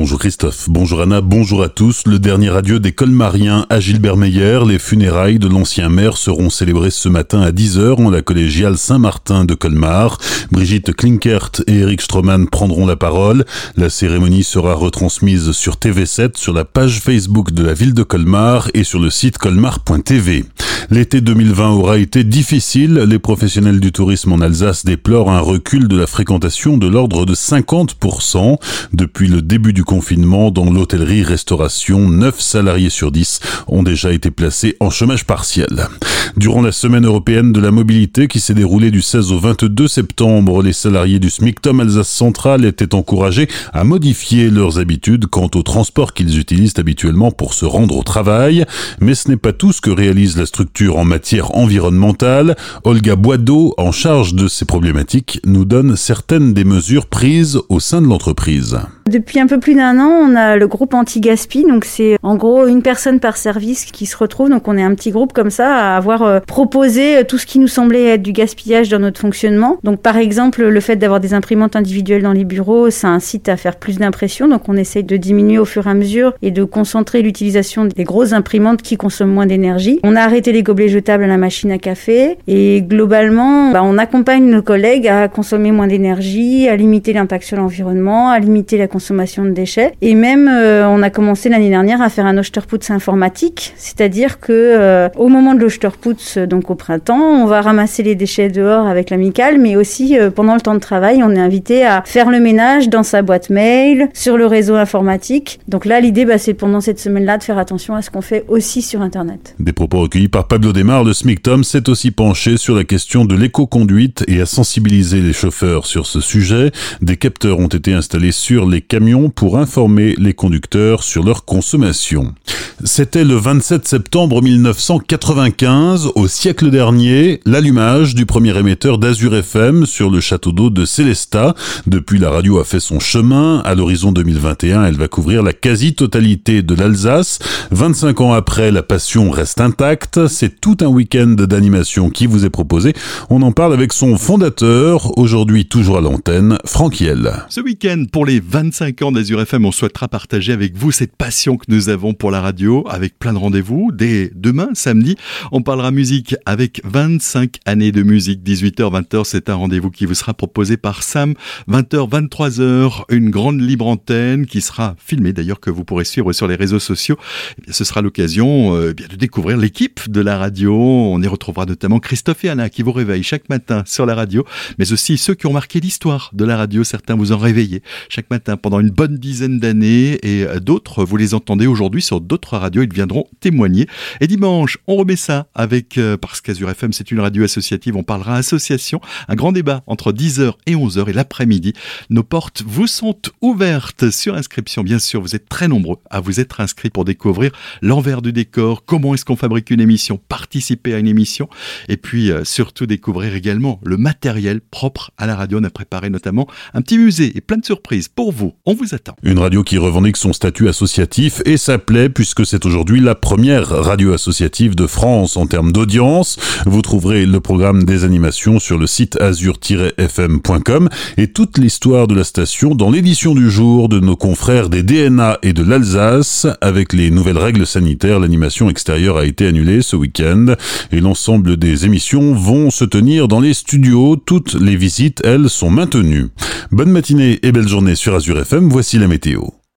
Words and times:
Bonjour 0.00 0.20
Christophe, 0.20 0.68
bonjour 0.70 1.00
Anna, 1.00 1.20
bonjour 1.20 1.60
à 1.60 1.68
tous. 1.68 2.04
Le 2.06 2.20
dernier 2.20 2.50
adieu 2.50 2.78
des 2.78 2.92
colmariens 2.92 3.66
à 3.68 3.80
Gilbert 3.80 4.16
Meyer. 4.16 4.60
Les 4.64 4.78
funérailles 4.78 5.40
de 5.40 5.48
l'ancien 5.48 5.88
maire 5.88 6.16
seront 6.16 6.50
célébrées 6.50 6.92
ce 6.92 7.08
matin 7.08 7.40
à 7.40 7.50
10h 7.50 7.96
en 8.00 8.08
la 8.08 8.22
collégiale 8.22 8.78
Saint-Martin 8.78 9.44
de 9.44 9.54
Colmar. 9.54 10.18
Brigitte 10.52 10.94
Klinkert 10.94 11.50
et 11.66 11.78
Eric 11.78 12.00
Stroman 12.00 12.46
prendront 12.46 12.86
la 12.86 12.94
parole. 12.94 13.44
La 13.76 13.90
cérémonie 13.90 14.44
sera 14.44 14.74
retransmise 14.74 15.50
sur 15.50 15.74
TV7, 15.74 16.36
sur 16.36 16.52
la 16.52 16.64
page 16.64 17.00
Facebook 17.00 17.50
de 17.50 17.64
la 17.64 17.74
ville 17.74 17.92
de 17.92 18.04
Colmar 18.04 18.70
et 18.74 18.84
sur 18.84 19.00
le 19.00 19.10
site 19.10 19.38
colmar.tv. 19.38 20.44
L'été 20.90 21.20
2020 21.20 21.70
aura 21.72 21.98
été 21.98 22.24
difficile. 22.24 22.94
Les 22.94 23.18
professionnels 23.18 23.80
du 23.80 23.92
tourisme 23.92 24.32
en 24.32 24.40
Alsace 24.40 24.86
déplorent 24.86 25.30
un 25.30 25.40
recul 25.40 25.86
de 25.86 25.98
la 25.98 26.06
fréquentation 26.06 26.78
de 26.78 26.86
l'ordre 26.86 27.26
de 27.26 27.34
50% 27.34 28.56
depuis 28.94 29.28
le 29.28 29.42
début 29.42 29.74
du 29.74 29.84
confinement 29.88 30.50
dans 30.50 30.70
l'hôtellerie-restauration. 30.70 32.10
9 32.10 32.38
salariés 32.38 32.90
sur 32.90 33.10
10 33.10 33.40
ont 33.68 33.82
déjà 33.82 34.12
été 34.12 34.30
placés 34.30 34.76
en 34.80 34.90
chômage 34.90 35.24
partiel. 35.24 35.88
Durant 36.36 36.60
la 36.60 36.72
semaine 36.72 37.06
européenne 37.06 37.52
de 37.52 37.60
la 37.60 37.70
mobilité 37.70 38.28
qui 38.28 38.38
s'est 38.38 38.52
déroulée 38.52 38.90
du 38.90 39.00
16 39.00 39.32
au 39.32 39.38
22 39.38 39.88
septembre, 39.88 40.62
les 40.62 40.74
salariés 40.74 41.18
du 41.18 41.30
SMICTOM 41.30 41.80
Alsace 41.80 42.10
Centrale 42.10 42.66
étaient 42.66 42.94
encouragés 42.94 43.48
à 43.72 43.82
modifier 43.82 44.50
leurs 44.50 44.78
habitudes 44.78 45.26
quant 45.26 45.48
au 45.54 45.62
transport 45.62 46.12
qu'ils 46.12 46.38
utilisent 46.38 46.74
habituellement 46.76 47.30
pour 47.30 47.54
se 47.54 47.64
rendre 47.64 47.96
au 47.96 48.02
travail. 48.02 48.66
Mais 49.00 49.14
ce 49.14 49.30
n'est 49.30 49.38
pas 49.38 49.54
tout 49.54 49.72
ce 49.72 49.80
que 49.80 49.90
réalise 49.90 50.36
la 50.36 50.44
structure 50.44 50.98
en 50.98 51.04
matière 51.04 51.56
environnementale. 51.56 52.56
Olga 52.84 53.16
Boideau, 53.16 53.72
en 53.78 53.90
charge 53.90 54.34
de 54.34 54.48
ces 54.48 54.66
problématiques, 54.66 55.40
nous 55.46 55.64
donne 55.64 55.96
certaines 55.96 56.52
des 56.52 56.64
mesures 56.64 57.06
prises 57.06 57.58
au 57.70 57.80
sein 57.80 58.02
de 58.02 58.06
l'entreprise. 58.06 58.78
Depuis 59.08 59.40
un 59.40 59.46
peu 59.46 59.58
plus 59.58 59.74
d'un 59.74 59.98
an, 59.98 60.10
on 60.10 60.36
a 60.36 60.56
le 60.56 60.68
groupe 60.68 60.92
anti-gaspi. 60.92 61.64
Donc 61.64 61.86
c'est 61.86 62.18
en 62.22 62.36
gros 62.36 62.66
une 62.66 62.82
personne 62.82 63.20
par 63.20 63.38
service 63.38 63.86
qui 63.86 64.04
se 64.04 64.14
retrouve. 64.14 64.50
Donc 64.50 64.68
on 64.68 64.76
est 64.76 64.82
un 64.82 64.94
petit 64.94 65.12
groupe 65.12 65.32
comme 65.32 65.48
ça 65.48 65.74
à 65.74 65.96
avoir 65.96 66.22
euh, 66.22 66.40
proposé 66.40 67.16
euh, 67.16 67.24
tout 67.24 67.38
ce 67.38 67.46
qui 67.46 67.58
nous 67.58 67.68
semblait 67.68 68.04
être 68.04 68.22
du 68.22 68.32
gaspillage 68.32 68.90
dans 68.90 68.98
notre 68.98 69.18
fonctionnement. 69.18 69.78
Donc 69.82 70.02
par 70.02 70.18
exemple, 70.18 70.62
le 70.62 70.80
fait 70.80 70.96
d'avoir 70.96 71.20
des 71.20 71.32
imprimantes 71.32 71.74
individuelles 71.74 72.22
dans 72.22 72.34
les 72.34 72.44
bureaux, 72.44 72.90
ça 72.90 73.08
incite 73.08 73.48
à 73.48 73.56
faire 73.56 73.76
plus 73.76 73.96
d'impressions. 73.96 74.46
Donc 74.46 74.68
on 74.68 74.76
essaye 74.76 75.04
de 75.04 75.16
diminuer 75.16 75.58
au 75.58 75.64
fur 75.64 75.86
et 75.86 75.90
à 75.90 75.94
mesure 75.94 76.34
et 76.42 76.50
de 76.50 76.64
concentrer 76.64 77.22
l'utilisation 77.22 77.86
des 77.86 78.04
grosses 78.04 78.34
imprimantes 78.34 78.82
qui 78.82 78.98
consomment 78.98 79.32
moins 79.32 79.46
d'énergie. 79.46 80.00
On 80.02 80.16
a 80.16 80.20
arrêté 80.20 80.52
les 80.52 80.62
gobelets 80.62 80.90
jetables 80.90 81.24
à 81.24 81.28
la 81.28 81.38
machine 81.38 81.70
à 81.70 81.78
café 81.78 82.36
et 82.46 82.82
globalement, 82.82 83.70
bah, 83.70 83.80
on 83.82 83.96
accompagne 83.96 84.44
nos 84.44 84.62
collègues 84.62 85.08
à 85.08 85.28
consommer 85.28 85.72
moins 85.72 85.86
d'énergie, 85.86 86.68
à 86.68 86.76
limiter 86.76 87.14
l'impact 87.14 87.44
sur 87.44 87.56
l'environnement, 87.56 88.28
à 88.28 88.38
limiter 88.38 88.76
la 88.76 88.86
consommation 88.86 88.97
de 88.98 89.50
déchets. 89.50 89.92
Et 90.02 90.14
même, 90.14 90.48
euh, 90.48 90.86
on 90.88 91.02
a 91.02 91.10
commencé 91.10 91.48
l'année 91.48 91.68
dernière 91.68 92.02
à 92.02 92.08
faire 92.08 92.26
un 92.26 92.36
Osterputz 92.38 92.90
informatique, 92.90 93.74
c'est-à-dire 93.76 94.40
que 94.40 94.52
euh, 94.52 95.08
au 95.16 95.28
moment 95.28 95.54
de 95.54 95.60
l'Osterputz, 95.60 96.38
donc 96.38 96.70
au 96.70 96.74
printemps, 96.74 97.20
on 97.20 97.46
va 97.46 97.60
ramasser 97.60 98.02
les 98.02 98.14
déchets 98.14 98.48
dehors 98.48 98.86
avec 98.86 99.10
l'amicale, 99.10 99.58
mais 99.58 99.76
aussi 99.76 100.18
euh, 100.18 100.30
pendant 100.30 100.54
le 100.54 100.60
temps 100.60 100.74
de 100.74 100.80
travail, 100.80 101.22
on 101.22 101.30
est 101.30 101.38
invité 101.38 101.84
à 101.84 102.02
faire 102.04 102.30
le 102.30 102.40
ménage 102.40 102.88
dans 102.88 103.02
sa 103.02 103.22
boîte 103.22 103.50
mail, 103.50 104.08
sur 104.14 104.36
le 104.36 104.46
réseau 104.46 104.74
informatique. 104.74 105.60
Donc 105.68 105.84
là, 105.84 106.00
l'idée, 106.00 106.24
bah, 106.24 106.38
c'est 106.38 106.54
pendant 106.54 106.80
cette 106.80 107.00
semaine-là 107.00 107.38
de 107.38 107.42
faire 107.42 107.58
attention 107.58 107.94
à 107.94 108.02
ce 108.02 108.10
qu'on 108.10 108.22
fait 108.22 108.44
aussi 108.48 108.82
sur 108.82 109.02
Internet. 109.02 109.54
Des 109.58 109.72
propos 109.72 110.00
recueillis 110.00 110.28
par 110.28 110.46
Pablo 110.46 110.72
Desmar, 110.72 111.04
le 111.04 111.12
SMICTOM 111.12 111.64
s'est 111.64 111.88
aussi 111.88 112.10
penché 112.10 112.56
sur 112.56 112.74
la 112.74 112.84
question 112.84 113.24
de 113.24 113.34
l'éco-conduite 113.34 114.24
et 114.28 114.40
a 114.40 114.46
sensibilisé 114.46 115.20
les 115.20 115.32
chauffeurs 115.32 115.86
sur 115.86 116.06
ce 116.06 116.20
sujet. 116.20 116.72
Des 117.02 117.16
capteurs 117.16 117.58
ont 117.58 117.68
été 117.68 117.92
installés 117.92 118.32
sur 118.32 118.66
les 118.66 118.80
camions 118.88 119.28
pour 119.28 119.58
informer 119.58 120.14
les 120.18 120.34
conducteurs 120.34 121.04
sur 121.04 121.22
leur 121.22 121.44
consommation. 121.44 122.34
C'était 122.84 123.24
le 123.24 123.34
27 123.34 123.86
septembre 123.86 124.40
1995, 124.40 126.10
au 126.14 126.28
siècle 126.28 126.70
dernier, 126.70 127.40
l'allumage 127.44 128.14
du 128.14 128.24
premier 128.24 128.56
émetteur 128.56 128.98
d'Azur 128.98 129.34
FM 129.34 129.84
sur 129.84 130.10
le 130.10 130.20
château 130.20 130.52
d'eau 130.52 130.70
de 130.70 130.84
Célestat. 130.84 131.54
Depuis, 131.86 132.18
la 132.18 132.30
radio 132.30 132.60
a 132.60 132.64
fait 132.64 132.80
son 132.80 133.00
chemin. 133.00 133.58
À 133.64 133.74
l'horizon 133.74 134.12
2021, 134.12 134.84
elle 134.84 134.96
va 134.96 135.08
couvrir 135.08 135.42
la 135.42 135.52
quasi-totalité 135.52 136.62
de 136.62 136.74
l'Alsace. 136.74 137.40
25 137.72 138.20
ans 138.20 138.32
après, 138.32 138.70
la 138.70 138.82
passion 138.82 139.30
reste 139.30 139.60
intacte. 139.60 140.26
C'est 140.28 140.60
tout 140.60 140.76
un 140.80 140.86
week-end 140.86 141.34
d'animation 141.36 142.10
qui 142.10 142.26
vous 142.26 142.44
est 142.44 142.50
proposé. 142.50 142.94
On 143.28 143.42
en 143.42 143.52
parle 143.52 143.74
avec 143.74 143.92
son 143.92 144.16
fondateur, 144.16 145.18
aujourd'hui 145.18 145.66
toujours 145.66 145.98
à 145.98 146.00
l'antenne, 146.00 146.58
Franck 146.64 147.00
Hiel. 147.00 147.32
Ce 147.48 147.60
week-end, 147.60 148.04
pour 148.10 148.24
les 148.24 148.40
25 148.68 149.00
ans 149.00 149.12
d'Azur 149.12 149.40
FM, 149.40 149.64
on 149.64 149.72
souhaitera 149.72 150.08
partager 150.08 150.52
avec 150.52 150.76
vous 150.76 150.92
cette 150.92 151.16
passion 151.16 151.56
que 151.56 151.64
nous 151.68 151.88
avons 151.88 152.12
pour 152.12 152.30
la 152.30 152.42
radio 152.42 152.84
avec 152.90 153.18
plein 153.18 153.32
de 153.32 153.38
rendez-vous. 153.38 153.92
Dès 153.94 154.30
demain, 154.34 154.68
samedi, 154.74 155.16
on 155.52 155.62
parlera 155.62 155.90
musique 155.90 156.36
avec 156.44 156.82
25 156.84 157.60
années 157.64 157.92
de 157.92 158.02
musique. 158.02 158.42
18h, 158.42 159.04
20h, 159.04 159.24
c'est 159.24 159.48
un 159.48 159.54
rendez-vous 159.54 159.90
qui 159.90 160.04
vous 160.04 160.12
sera 160.12 160.34
proposé 160.34 160.76
par 160.76 161.02
Sam. 161.02 161.32
20h, 161.66 162.10
23h, 162.10 163.04
une 163.08 163.30
grande 163.30 163.58
libre 163.58 163.86
antenne 163.86 164.44
qui 164.44 164.60
sera 164.60 164.96
filmée 164.98 165.32
d'ailleurs 165.32 165.60
que 165.60 165.70
vous 165.70 165.84
pourrez 165.84 166.04
suivre 166.04 166.34
sur 166.34 166.46
les 166.46 166.56
réseaux 166.56 166.78
sociaux. 166.78 167.16
Eh 167.66 167.72
ce 167.72 167.84
sera 167.84 168.02
l'occasion 168.02 168.76
euh, 168.76 168.92
de 168.92 169.16
découvrir 169.16 169.56
l'équipe 169.56 170.10
de 170.10 170.20
la 170.20 170.36
radio. 170.36 170.74
On 170.74 171.22
y 171.22 171.26
retrouvera 171.26 171.64
notamment 171.64 172.00
Christophe 172.00 172.44
et 172.44 172.50
Anna 172.50 172.68
qui 172.68 172.82
vous 172.82 172.92
réveillent 172.92 173.22
chaque 173.22 173.48
matin 173.48 173.82
sur 173.86 174.04
la 174.04 174.14
radio, 174.14 174.44
mais 174.78 174.92
aussi 174.92 175.16
ceux 175.16 175.34
qui 175.34 175.46
ont 175.46 175.54
marqué 175.54 175.80
l'histoire 175.80 176.28
de 176.34 176.44
la 176.44 176.58
radio. 176.58 176.84
Certains 176.84 177.14
vous 177.14 177.32
en 177.32 177.38
réveillez 177.38 177.82
chaque 178.10 178.28
matin 178.28 178.57
pendant 178.58 178.80
une 178.80 178.90
bonne 178.90 179.16
dizaine 179.16 179.58
d'années 179.58 180.18
et 180.22 180.46
d'autres, 180.60 181.04
vous 181.04 181.16
les 181.16 181.34
entendez 181.34 181.66
aujourd'hui 181.66 182.02
sur 182.02 182.20
d'autres 182.20 182.56
radio, 182.56 182.82
ils 182.82 182.92
viendront 182.92 183.26
témoigner. 183.40 183.86
Et 184.20 184.26
dimanche, 184.26 184.78
on 184.86 184.96
remet 184.96 185.16
ça 185.16 185.46
avec, 185.54 185.98
euh, 185.98 186.16
parce 186.16 186.40
qu'Azur 186.40 186.70
FM, 186.70 186.92
c'est 186.92 187.10
une 187.10 187.20
radio 187.20 187.44
associative, 187.44 187.96
on 187.96 188.02
parlera 188.02 188.36
association, 188.36 189.00
un 189.28 189.34
grand 189.34 189.52
débat 189.52 189.82
entre 189.86 190.12
10h 190.12 190.52
et 190.66 190.74
11h 190.74 191.08
et 191.08 191.12
l'après-midi. 191.12 191.72
Nos 192.10 192.22
portes 192.22 192.62
vous 192.66 192.86
sont 192.86 193.18
ouvertes 193.40 194.10
sur 194.10 194.34
inscription, 194.34 194.82
bien 194.82 194.98
sûr, 194.98 195.20
vous 195.20 195.34
êtes 195.34 195.48
très 195.48 195.68
nombreux 195.68 195.98
à 196.10 196.20
vous 196.20 196.40
être 196.40 196.60
inscrits 196.60 196.90
pour 196.90 197.04
découvrir 197.04 197.52
l'envers 197.82 198.22
du 198.22 198.32
décor, 198.32 198.84
comment 198.84 199.14
est-ce 199.14 199.24
qu'on 199.24 199.36
fabrique 199.36 199.70
une 199.70 199.80
émission, 199.80 200.20
participer 200.28 200.94
à 200.94 200.98
une 200.98 201.08
émission, 201.08 201.48
et 201.88 201.96
puis 201.96 202.30
euh, 202.30 202.44
surtout 202.44 202.86
découvrir 202.86 203.34
également 203.34 203.80
le 203.84 203.96
matériel 203.96 204.60
propre 204.60 205.10
à 205.16 205.26
la 205.26 205.36
radio. 205.36 205.58
On 205.60 205.64
a 205.64 205.70
préparé 205.70 206.10
notamment 206.10 206.46
un 206.74 206.82
petit 206.82 206.98
musée 206.98 207.36
et 207.36 207.40
plein 207.40 207.58
de 207.58 207.64
surprises 207.64 208.08
pour 208.08 208.32
On 208.66 208.74
vous 208.74 208.94
attend. 208.94 209.16
Une 209.22 209.38
radio 209.38 209.62
qui 209.62 209.78
revendique 209.78 210.16
son 210.16 210.32
statut 210.32 210.68
associatif 210.68 211.42
et 211.44 211.56
ça 211.56 211.78
plaît 211.78 212.08
puisque 212.08 212.46
c'est 212.46 212.66
aujourd'hui 212.66 213.00
la 213.00 213.14
première 213.14 213.68
radio 213.68 214.12
associative 214.12 214.74
de 214.74 214.86
France 214.86 215.36
en 215.36 215.46
termes 215.46 215.72
d'audience. 215.72 216.38
Vous 216.66 216.82
trouverez 216.82 217.26
le 217.26 217.40
programme 217.40 217.84
des 217.84 218.04
animations 218.04 218.58
sur 218.58 218.78
le 218.78 218.86
site 218.86 219.20
azur-fm.com 219.20 220.88
et 221.16 221.28
toute 221.28 221.58
l'histoire 221.58 222.06
de 222.06 222.14
la 222.14 222.24
station 222.24 222.74
dans 222.74 222.90
l'édition 222.90 223.34
du 223.34 223.50
jour 223.50 223.88
de 223.88 224.00
nos 224.00 224.16
confrères 224.16 224.68
des 224.68 224.82
DNA 224.82 225.38
et 225.42 225.52
de 225.52 225.62
l'Alsace. 225.62 226.46
Avec 226.60 226.92
les 226.92 227.10
nouvelles 227.10 227.38
règles 227.38 227.66
sanitaires, 227.66 228.20
l'animation 228.20 228.70
extérieure 228.70 229.16
a 229.16 229.26
été 229.26 229.46
annulée 229.46 229.82
ce 229.82 229.96
week-end 229.96 230.54
et 230.92 231.00
l'ensemble 231.00 231.56
des 231.56 231.84
émissions 231.84 232.34
vont 232.34 232.70
se 232.70 232.84
tenir 232.84 233.28
dans 233.28 233.40
les 233.40 233.54
studios. 233.54 234.16
Toutes 234.16 234.54
les 234.54 234.76
visites, 234.76 235.20
elles, 235.24 235.48
sont 235.48 235.70
maintenues. 235.70 236.28
Bonne 236.70 236.90
matinée 236.90 237.38
et 237.42 237.52
belle 237.52 237.68
journée 237.68 237.94
sur 237.94 238.14
Azur 238.14 238.37
FM. 238.38 238.68
Voici 238.68 238.98
la 238.98 239.08
météo. 239.08 239.57